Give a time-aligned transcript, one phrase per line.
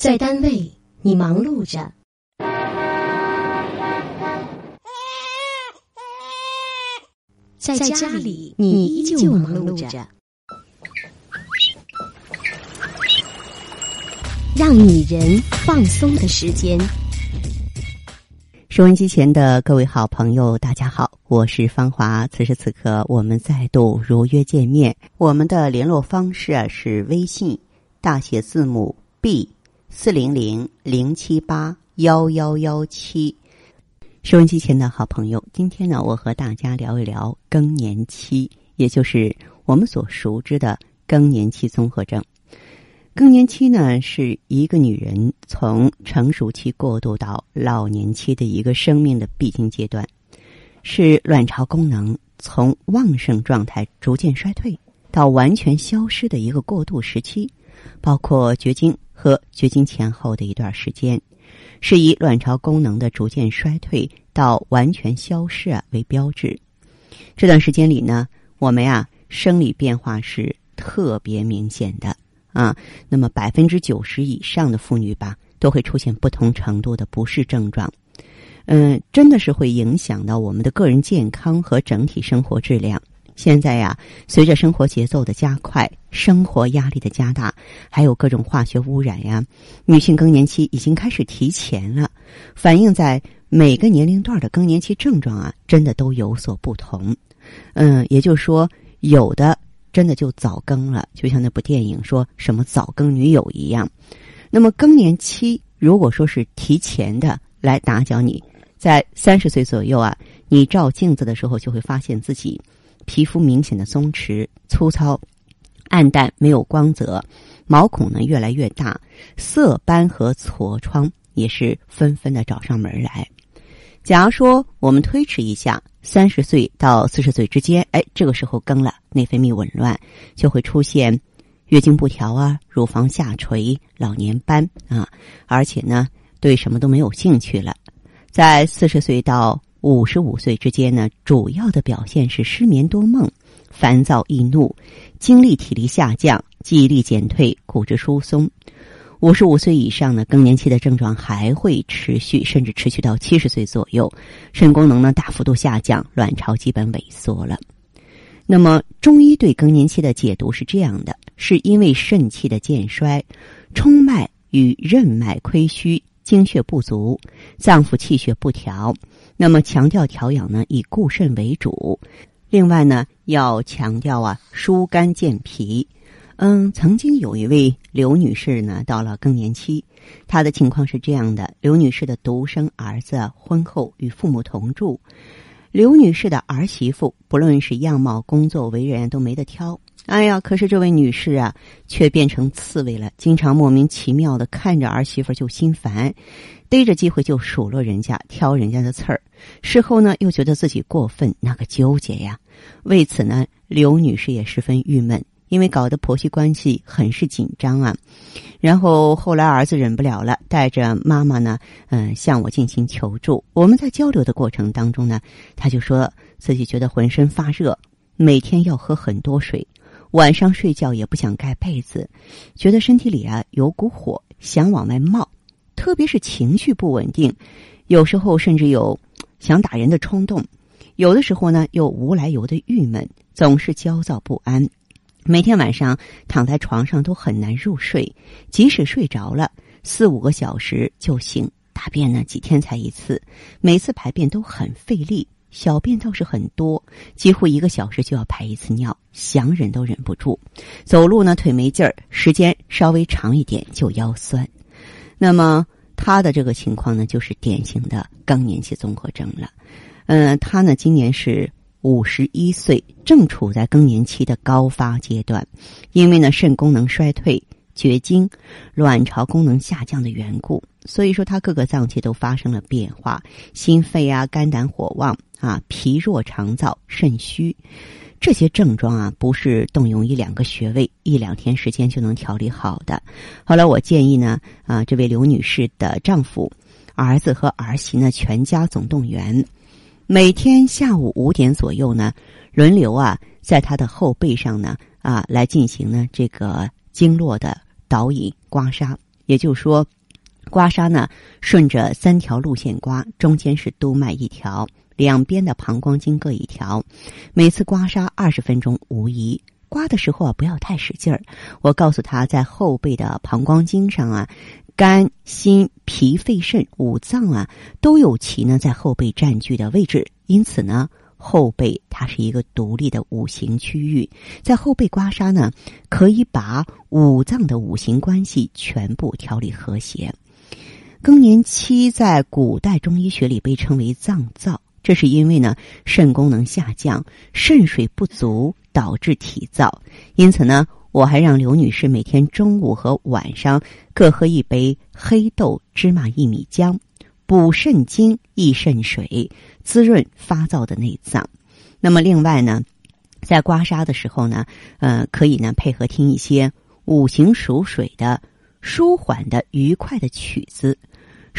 [0.00, 0.72] 在单位，
[1.02, 1.92] 你忙碌着；
[7.58, 10.08] 在家里，你依旧忙碌着。
[14.56, 16.78] 让女人放松的时间。
[18.70, 22.26] 收音机前的各位好朋友，大家好，我是芳华。
[22.28, 24.96] 此时此刻，我们再度如约见面。
[25.18, 27.58] 我们的联络方式啊是微信
[28.00, 29.46] 大写字母 B。
[29.92, 33.34] 四零零零七八幺幺幺七，
[34.22, 39.34] 收音机前的好朋友，今天呢，我和大家聊一聊更年期，也就是
[39.64, 42.22] 我们所熟知的更年期综合症。
[43.14, 50.06] 更年期呢，是一个女人从成熟期过渡到老年期的一个生命的必经阶段，
[50.84, 54.78] 是卵巢功能从旺盛状态逐渐衰退
[55.10, 57.52] 到完全消失的一个过渡时期，
[58.00, 58.96] 包括绝经。
[59.20, 61.20] 和绝经前后的一段时间，
[61.82, 66.58] 是以卵巢功能的逐渐衰退到完全消失啊为标志。
[67.36, 68.26] 这段时间里呢，
[68.58, 72.16] 我们呀生理变化是特别明显的
[72.54, 72.74] 啊。
[73.10, 77.92] 那么百分之九十以上的妇女吧，都会出现不同程度的不适症状。
[78.64, 82.98] 嗯，真的是会影响到我们的个人健康和整体生活质量。
[83.40, 83.96] 现在呀，
[84.28, 87.54] 随着生活节奏的加快，生活压力的加大，
[87.88, 89.42] 还有各种化学污染呀，
[89.86, 92.10] 女性更年期已经开始提前了。
[92.54, 93.18] 反映在
[93.48, 97.16] 每个年龄段的更年期症状啊，真的都有所不同。
[97.72, 98.68] 嗯，也就是说，
[99.00, 99.58] 有的
[99.90, 103.88] 真的就早更了，就像那部电影说什么“早更女友”一样。
[104.50, 108.44] 那么更年期如果说是提前的来打搅你，
[108.76, 110.14] 在三十岁左右啊，
[110.50, 112.60] 你照镜子的时候就会发现自己。
[113.10, 115.20] 皮肤明显的松弛、粗糙、
[115.88, 117.20] 暗淡，没有光泽，
[117.66, 119.00] 毛孔呢越来越大，
[119.36, 123.28] 色斑和痤疮也是纷纷的找上门来。
[124.04, 129.98] 假如说我们推迟一下，三十岁到四十岁之间，哎，这个时候更了，内分泌紊乱，
[130.36, 131.20] 就会出现
[131.66, 135.08] 月经不调啊、乳房下垂、老年斑啊，
[135.46, 136.06] 而且呢，
[136.38, 137.74] 对什么都没有兴趣了。
[138.30, 143.30] 在四十岁到五十五岁之间呢，主要的表现是失眠多梦、
[143.70, 144.74] 烦躁易怒、
[145.18, 148.50] 精力体力下降、记忆力减退、骨质疏松。
[149.20, 154.10] 五十五岁以上呢，更年期的症状还会持续，甚至持续到七十岁左右，
[154.52, 157.58] 肾功能呢大幅度下降，卵巢基本萎缩了。
[158.46, 163.22] 那么，中医对更年期的解读是这样的：是因为肾气的渐衰，
[163.74, 167.20] 冲脉与任脉亏虚，精血不足，
[167.58, 168.94] 脏腑气血不调。
[169.42, 171.98] 那么强调调养呢，以固肾为主。
[172.50, 175.88] 另外呢，要强调啊，疏肝健脾。
[176.36, 179.82] 嗯，曾经有一位刘女士呢，到了更年期，
[180.28, 185.00] 她的情况是这样的：刘女士的独生儿子婚后与父母同住，
[185.72, 189.80] 刘女士的儿媳妇不论是样貌、工作、为人都没得挑。
[190.10, 191.54] 哎呀，可是这位女士啊，
[191.86, 196.12] 却变成刺猬了，经常莫名其妙的看着儿媳妇就心烦。
[196.68, 199.22] 逮着机会就数落人家，挑人家的刺儿，
[199.62, 202.36] 事后呢又觉得自己过分，那个纠结呀。
[202.82, 207.94] 为此呢，刘女士也十分郁闷，因为搞得婆媳关系很是紧张啊。
[208.58, 211.56] 然后后来儿子忍不了了，带着妈妈呢，
[211.90, 213.44] 嗯，向我进行求助。
[213.52, 215.20] 我们在交流的过程当中呢，
[215.54, 217.78] 他就说自己觉得浑身发热，
[218.16, 219.66] 每天要喝很多水，
[220.12, 222.08] 晚上睡觉也不想盖被子，
[222.54, 225.28] 觉得身体里啊有股火想往外冒。
[225.76, 227.34] 特别是情绪不稳定，
[227.86, 228.98] 有时候甚至有
[229.38, 230.44] 想打人的冲动，
[230.96, 234.68] 有的时候呢又无来由的郁闷，总是焦躁不安。
[235.24, 235.98] 每天晚上
[236.28, 238.14] 躺在床上都很难入睡，
[238.50, 239.50] 即使睡着了
[239.82, 241.50] 四五个小时就醒。
[241.72, 243.22] 大便呢几天才一次，
[243.62, 246.82] 每次排便都很费力，小便倒是很多，
[247.14, 250.38] 几乎一个小时就要排一次尿，想忍都忍不住。
[250.84, 254.48] 走路呢腿没劲儿，时间稍微长一点就腰酸。
[255.18, 255.66] 那么
[255.96, 259.50] 他的这个情况呢，就是典型的更年期综合症了。
[260.06, 261.50] 嗯，他呢今年是
[261.82, 265.46] 五十一岁，正处在更年期的高发阶段。
[265.92, 267.42] 因为呢肾功能衰退、
[267.74, 268.28] 绝经、
[268.74, 273.22] 卵巢功能下降的缘故，所以说他各个脏器都发生了变化，
[273.52, 277.56] 心肺啊、肝胆火旺啊、脾弱肠燥、肾虚。
[278.20, 283.02] 这些症状啊，不是动用一两个穴位、一两天时间就能调理好的。
[283.44, 286.52] 后来我建议呢，啊，这位刘女士的丈夫、
[286.94, 289.42] 儿子和儿媳呢，全家总动员，
[290.06, 292.12] 每天下午五点左右呢，
[292.52, 297.58] 轮流啊，在她的后背上呢，啊，来进行呢这个经络的
[297.88, 298.94] 导引刮痧。
[299.24, 299.86] 也就是说，
[300.50, 301.08] 刮痧呢
[301.40, 304.66] 顺着三条路线刮，中间是督脉一条，
[305.00, 306.84] 两边的膀胱经各一条，
[307.32, 309.42] 每次刮痧二十分钟无疑。
[309.70, 311.22] 刮的时候啊，不要太使劲儿。
[311.62, 314.28] 我告诉他在后背的膀胱经上啊，
[314.76, 317.48] 肝、心、脾、肺、肾五脏啊
[317.80, 320.90] 都有其呢在后背占据的位置，因此呢。
[321.22, 324.08] 后背它是一个独立的五行区域，
[324.42, 325.50] 在后背刮痧呢，
[325.90, 330.14] 可以把五脏的五行关系全部调理和谐。
[331.02, 334.56] 更年期在古代中医学里被称为脏燥，
[334.90, 335.54] 这是因为呢
[335.84, 339.70] 肾功能下降，肾水不足导致体燥。
[340.16, 343.62] 因此呢，我还让刘女士每天中午和晚上
[343.94, 346.76] 各喝一杯黑豆芝麻薏米浆。
[347.24, 349.30] 补肾精、益肾水，
[349.62, 351.24] 滋润发燥的内脏。
[351.78, 352.60] 那么，另外呢，
[353.22, 354.44] 在刮痧的时候呢，
[354.80, 356.50] 呃，可以呢配合听一些
[356.86, 358.20] 五行属水的
[358.60, 360.76] 舒缓的、愉快的曲子。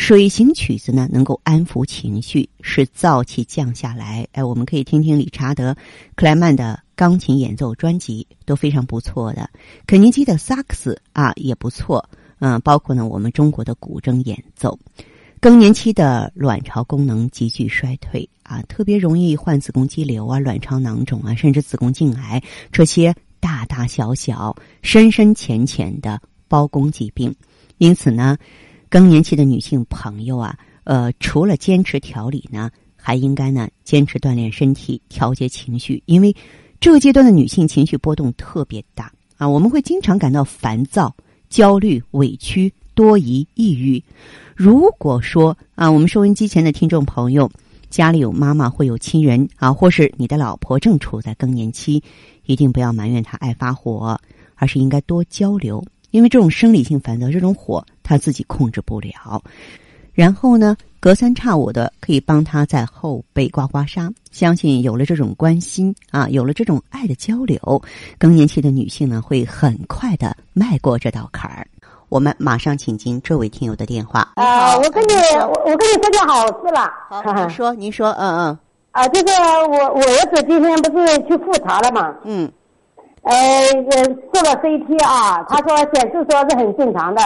[0.01, 4.27] 水形曲子呢，能够安抚情绪，使燥气降下来。
[4.31, 5.73] 哎，我们可以听听理查德·
[6.15, 9.47] 克莱曼的钢琴演奏专辑，都非常不错的。
[9.85, 12.09] 肯尼基的萨克斯啊，也不错。
[12.39, 14.79] 嗯，包括呢，我们中国的古筝演奏。
[15.39, 27.35] 更年期的卵巢功能急剧衰退啊，特别容易患子宫肌瘤啊、卵巢囊肿啊，甚至子宫颈癌这些大大小小、深深浅浅的包宫疾病。
[27.77, 28.35] 因此呢，
[28.91, 36.35] 更年期的女性朋友啊，呃，除了坚持调理呢，还应该呢坚持锻炼身体、调节情绪，因为
[36.79, 41.15] 这个阶段的女性情绪波动特别大啊，我们会经常感到烦躁、
[41.49, 42.71] 焦虑、委屈。
[42.93, 44.03] 多疑、抑郁。
[44.53, 47.49] 如果说啊，我们收音机前的听众朋友
[47.89, 52.03] 家里有妈妈，会有亲人啊，或是你的老婆正处在更年期，
[52.45, 54.19] 一定不要埋怨她爱发火，
[54.55, 59.41] 而是应该多交流，因为这种生理性烦躁，这种火他自己控制不了。
[60.13, 64.13] 然后呢，隔三差五的可以帮他在后背刮刮痧。
[64.29, 67.81] 相信有了这种关心啊，有了这种爱的交流，
[68.17, 71.65] 更年期的女性呢，会很快的迈过这道坎儿。
[72.09, 74.33] 我们马上请进这位听友的电话。
[74.35, 76.91] 啊，我跟你我我跟你说件好事了。
[77.09, 78.59] 好，您说，您说，嗯嗯。
[78.91, 79.33] 啊，就是
[79.69, 82.13] 我我儿子今天不是去复查了嘛？
[82.25, 82.51] 嗯。
[83.23, 83.33] 呃，
[84.33, 87.21] 做了 CT 啊，他说显示说是很正常的。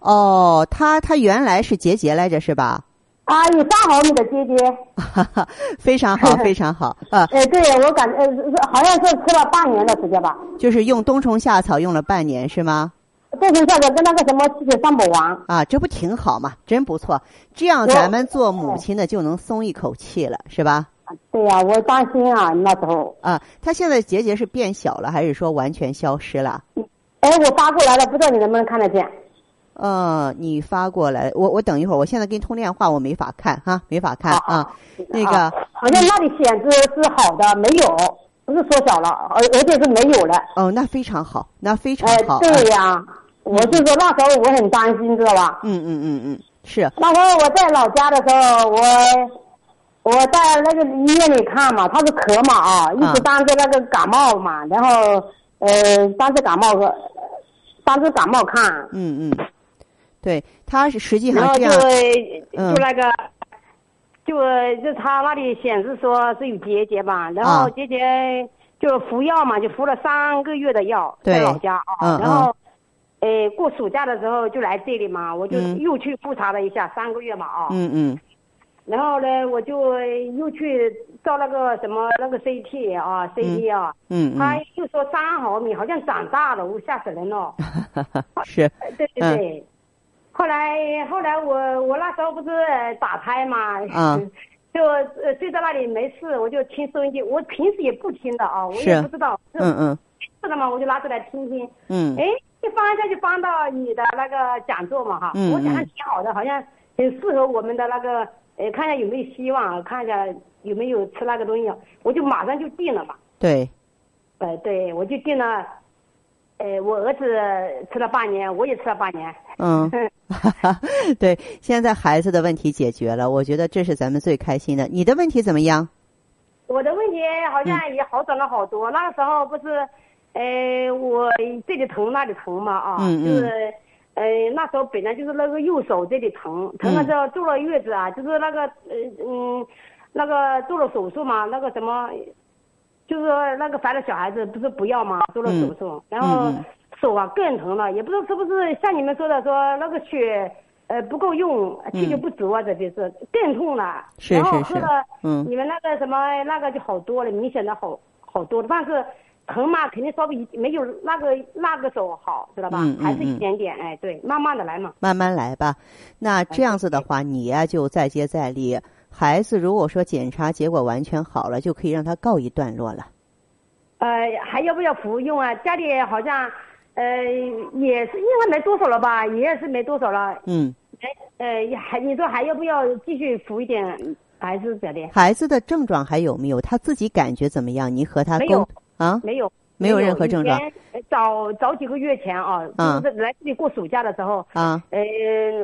[0.00, 2.80] 哦，他他原来是结节来着是吧？
[3.24, 4.56] 啊，有三毫米的结节。
[4.96, 5.48] 哈哈，
[5.78, 7.26] 非常好，非常好啊。
[7.32, 8.26] 呃，对我感呃
[8.72, 10.36] 好像是吃了半年的时间吧。
[10.58, 12.92] 就是用冬虫夏草用了半年是吗？
[13.40, 16.52] 冬虫夏草跟那个什么吸血三宝王啊，这不挺好嘛？
[16.66, 17.20] 真不错，
[17.54, 20.86] 这样咱们做母亲的就能松一口气了，是吧？
[21.30, 26.62] 对呀，我担心啊，那时候啊，他现在结节是变小了，还是说完全消失了？
[27.20, 29.06] 哎，我发过来了，不知道你能不能看得见？
[29.74, 34.68] 呃，你发过来，我我等一会儿，我现在跟你通电话，我没法看哈，没法看啊。
[35.08, 37.96] 那个好像那里显示是好的，没有，
[38.44, 40.36] 不是缩小了，而而且是没有了。
[40.56, 42.38] 哦，那非常好，那非常好。
[42.40, 43.02] 对呀。
[43.44, 45.60] 我就说那时候我很担心，知道吧？
[45.62, 46.90] 嗯嗯嗯嗯，是。
[46.98, 48.78] 那时候我在老家的时候，我
[50.08, 55.22] 我在那个医院里看嘛，他是咳嘛啊，一直当着那个感冒嘛，然后
[55.58, 56.94] 呃当着感冒和
[57.84, 58.88] 当着感冒看。
[58.92, 59.46] 嗯嗯，
[60.22, 61.70] 对，他是实际上这样。
[61.70, 63.02] 然后就就那个，
[64.24, 64.36] 就
[64.82, 68.48] 就他那里显示说是有结节嘛，然后结节
[68.80, 72.54] 就服药嘛，就服了三个月的药，在老家啊，然后。
[73.20, 77.66] 诶，过暑假的时候就来这里嘛，我就又去复查了一下，三个月嘛啊。
[77.72, 78.18] 嗯嗯。
[78.88, 80.00] 然后呢，我就
[80.38, 80.90] 又去
[81.22, 83.92] 照那个什么那个 CT 啊，CT 啊。
[84.08, 84.38] 嗯嗯。
[84.38, 87.54] 他又说三毫米，好像长大了，我吓死人了。
[88.44, 88.68] 是。
[88.96, 89.66] 对对对。
[90.32, 92.48] 后来后来我我那时候不是
[93.00, 93.78] 打胎嘛。
[93.94, 94.30] 嗯。
[94.72, 94.80] 就
[95.38, 97.22] 睡在那里没事，我就听收音机。
[97.22, 99.38] 我平时也不听的啊，我也不知道。
[99.52, 99.98] 嗯嗯。
[100.42, 101.68] 是的嘛，我就拿出来听听。
[101.88, 102.16] 嗯。
[102.16, 102.24] 哎。
[102.60, 106.60] 一放下就放到你的那个讲座嘛哈，我讲的挺好的，好像
[106.96, 108.26] 很适合我们的那个，
[108.58, 110.26] 呃，看一下有没有希望，看一下
[110.62, 111.72] 有没有吃那个东西，
[112.02, 113.14] 我就马上就定了嘛。
[113.38, 113.68] 对，
[114.38, 115.66] 呃，对，我就定了，
[116.58, 117.24] 呃，我儿子
[117.92, 119.34] 吃了半年，我也吃了半年。
[119.58, 119.90] 嗯，
[121.18, 124.86] 对，现在孩子的问题解决了，我觉得这是咱们最开心的。
[124.88, 125.88] 你的问题怎么样？
[126.66, 127.18] 我的问题
[127.50, 129.88] 好像也好转了好多，那个时候不是。
[130.34, 131.28] 呃，我
[131.66, 133.72] 这里疼那里疼嘛啊，就是，
[134.18, 139.64] 呃，那时候本来就是那个右手这里疼，疼了之后坐了月子啊，就是那个呃嗯，
[140.12, 142.10] 那个做了手术嘛，那个什么，
[143.06, 146.52] 就是那个怀了小孩子不是不要嘛，做了手术，然后
[147.00, 150.50] 手啊更疼了，也不知道是不是像你们说的说那个血
[150.88, 154.04] 呃不够用，气血不足啊，这就是更痛了。
[154.18, 154.40] 是是是。
[154.40, 155.04] 然后喝了
[155.48, 159.04] 你们那个什么那个就好多了，明显的好好多了，但是。
[159.48, 162.78] 疼嘛，肯定稍微没有那个那个手好，知道吧？
[163.00, 164.92] 还是一点点，哎，对，慢慢的来嘛。
[165.00, 165.74] 慢慢来吧。
[166.18, 168.78] 那这样子的话，你呀就再接再厉。
[169.10, 173.06] 孩子如果说检查结果完全好了，就可以让他告一段落了。
[173.98, 174.08] 呃，
[174.44, 175.54] 还要不要服用啊？
[175.56, 176.48] 家里好像
[176.94, 177.04] 呃
[177.74, 180.38] 也是应该没多少了吧，也是没多少了。
[180.46, 180.74] 嗯。
[181.00, 184.16] 哎，呃，还你说还要不要继续服一点？
[184.40, 185.08] 还是咋的？
[185.12, 186.60] 孩子的症状还有没有？
[186.60, 187.94] 他自己感觉怎么样？
[187.94, 188.68] 你和他沟。
[188.98, 190.60] 啊，没有，没有任何症状。
[191.08, 192.66] 早早几个月前啊，
[193.00, 195.00] 就是来这里过暑假的时候啊，呃，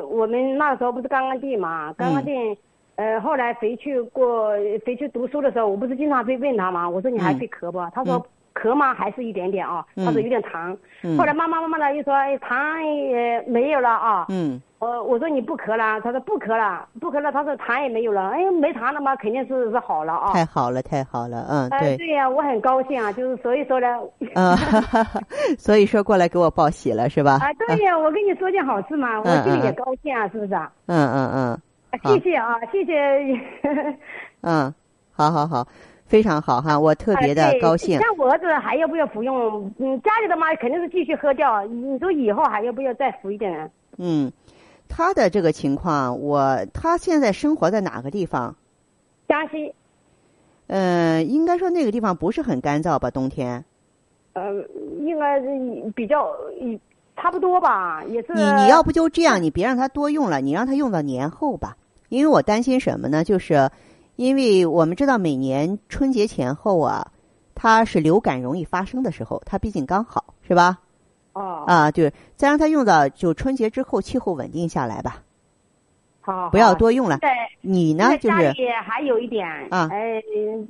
[0.09, 2.57] 我们那时候不是刚刚定嘛，刚刚定，
[2.95, 4.51] 呃，后来回去过
[4.85, 7.79] 回去读书的时候，我不是经常会问他嘛，我说你还会咳不？
[7.93, 8.25] 他说
[8.55, 8.93] 咳嘛？
[8.95, 10.75] 还是一点点啊，他说有点痰。
[11.17, 12.81] 后来慢慢慢慢的又说痰
[13.11, 14.25] 也没有了啊。
[14.29, 14.59] 嗯。
[14.77, 17.31] 我我说你不咳了，他说不咳了，不咳了。
[17.31, 20.33] 他说痰也没有了，哎，没痰了嘛，肯定是是好了啊。
[20.33, 21.97] 太好了，太好了，嗯，对。
[21.97, 23.87] 对呀，我很高兴啊，就是所以说呢。
[24.35, 24.55] 嗯，
[25.57, 27.39] 所以说过来给我报喜了是吧？
[27.41, 30.71] 啊，对呀，我跟你说件好事嘛，我心里也高兴啊，是不是啊？
[30.87, 31.61] 嗯嗯嗯。
[32.03, 32.93] 谢谢啊，谢谢。
[34.43, 34.71] 嗯，
[35.13, 35.65] 好好好，
[36.05, 37.99] 非常好哈，我特别的高兴。
[37.99, 39.71] 像我儿子还要不要服用？
[39.79, 41.65] 嗯，家里的嘛肯定是继续喝掉。
[41.65, 43.69] 你说以后还要不要再服一点呢？
[43.97, 44.31] 嗯。
[44.87, 48.55] 他的这个情况，我他现在生活在哪个地方？
[49.27, 49.73] 江西。
[50.67, 53.09] 呃，应该说那个地方不是很干燥吧？
[53.09, 53.65] 冬天。
[54.33, 54.53] 呃，
[54.99, 55.47] 应该是
[55.95, 56.31] 比较
[57.17, 58.33] 差不多吧，也是。
[58.35, 61.75] 你你要不就这样，你别让他多用了，你让他用到年后吧。
[62.09, 63.23] 因为我担心什么呢？
[63.23, 63.71] 就是
[64.15, 67.11] 因为我们知道每年春节前后啊，
[67.53, 70.79] 它是流感容易发生的时候，它毕竟刚好是吧？
[71.33, 75.21] 哦啊，对，再让它用到就春节之后，气候稳定下来吧。
[76.21, 77.19] 好，不要多用了。
[77.61, 78.17] 你呢？
[78.17, 80.21] 就是家里还有一点啊，哎，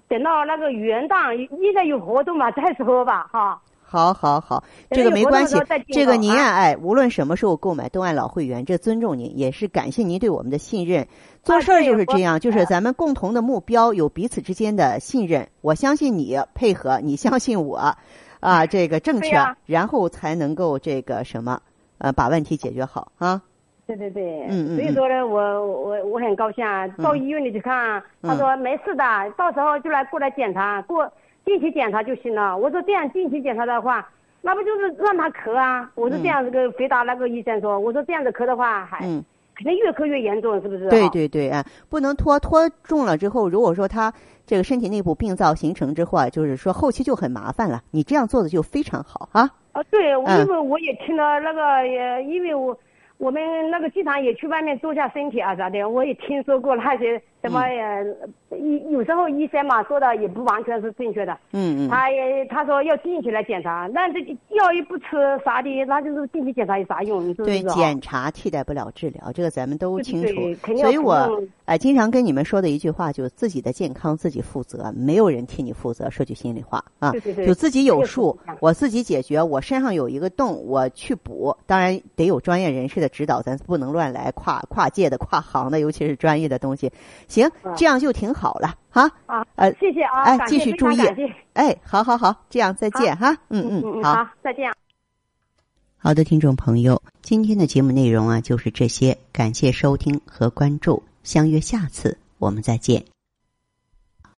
[0.07, 3.61] 等到那个元旦应该有活动吧，再说吧，哈。
[3.87, 5.57] 好好好，这个没关系。
[5.89, 11.07] 这个您啊，哎，无论什么时候购买都按老会员，这尊重您，也是感谢您对我们的信任。
[11.43, 15.47] 做事儿就是这样，就是咱们共同的目标，有彼此之间的信任。
[15.61, 17.95] 我相信你配合，你相信我。
[18.39, 21.61] 啊， 这个正确，然后才能够这个什么，
[21.99, 23.41] 呃，把问题解决好啊。
[23.87, 24.75] 对对对，嗯嗯。
[24.75, 29.03] 所以说呢，我我我很高兴啊，到医院里去看，他说没事的，
[29.37, 31.11] 到时候就来过来检查，过
[31.45, 32.57] 定期检查就行了。
[32.57, 34.09] 我说这样定期检查的话，
[34.41, 35.89] 那不就是让他咳啊？
[35.95, 38.99] 我是这样子个回答那个医生说，我说这样子咳的话还。
[39.57, 40.89] 肯定越咳越严重，是不是？
[40.89, 44.13] 对对对，啊，不能拖拖重了之后，如果说他
[44.45, 47.81] 这个身体内部病灶形成之后啊，就是说后期就很麻烦了。
[47.91, 49.49] 你这样做的就非常好啊。
[49.71, 52.77] 啊，对，因为我也听了那个，也因为我。
[53.17, 53.41] 我们
[53.71, 58.03] 那个经常也去外面做下身体啊啥的，我也听说过那些什么呀，
[58.51, 61.37] 医有时候医生嘛说的也不完全是正确的。
[61.53, 61.89] 嗯嗯。
[61.89, 64.19] 他也他说要定期来检查，那这
[64.55, 65.05] 药也不吃
[65.45, 67.25] 啥的，那就是定期检查有啥用？
[67.25, 70.75] 你说对，检查替代不了治疗，这个咱们都清楚。
[70.75, 76.09] 所以我哎经常跟你们说的一句话，就是自己的健康自己负责，没有人替你负责。
[76.09, 77.11] 说句心里话啊，
[77.45, 79.41] 就自己有数，我自己解决。
[79.41, 83.15] 我身上有一个洞，我去补，当然得有专业人士的。
[83.15, 86.91] 指导咱不能乱来，跨跨界的、跨行的，尤其是专业的东西。
[87.27, 89.09] 行，这样就挺好了哈。
[89.25, 90.99] 啊，呃，谢谢啊，哎，继续注意。
[91.53, 93.37] 哎，好好好，这样再见哈。
[93.49, 94.71] 嗯嗯，好，再见。
[95.97, 103.14] 好的，听众朋友，今天的节目内容啊就是这些，感谢收听和关注，相约下次我们再见。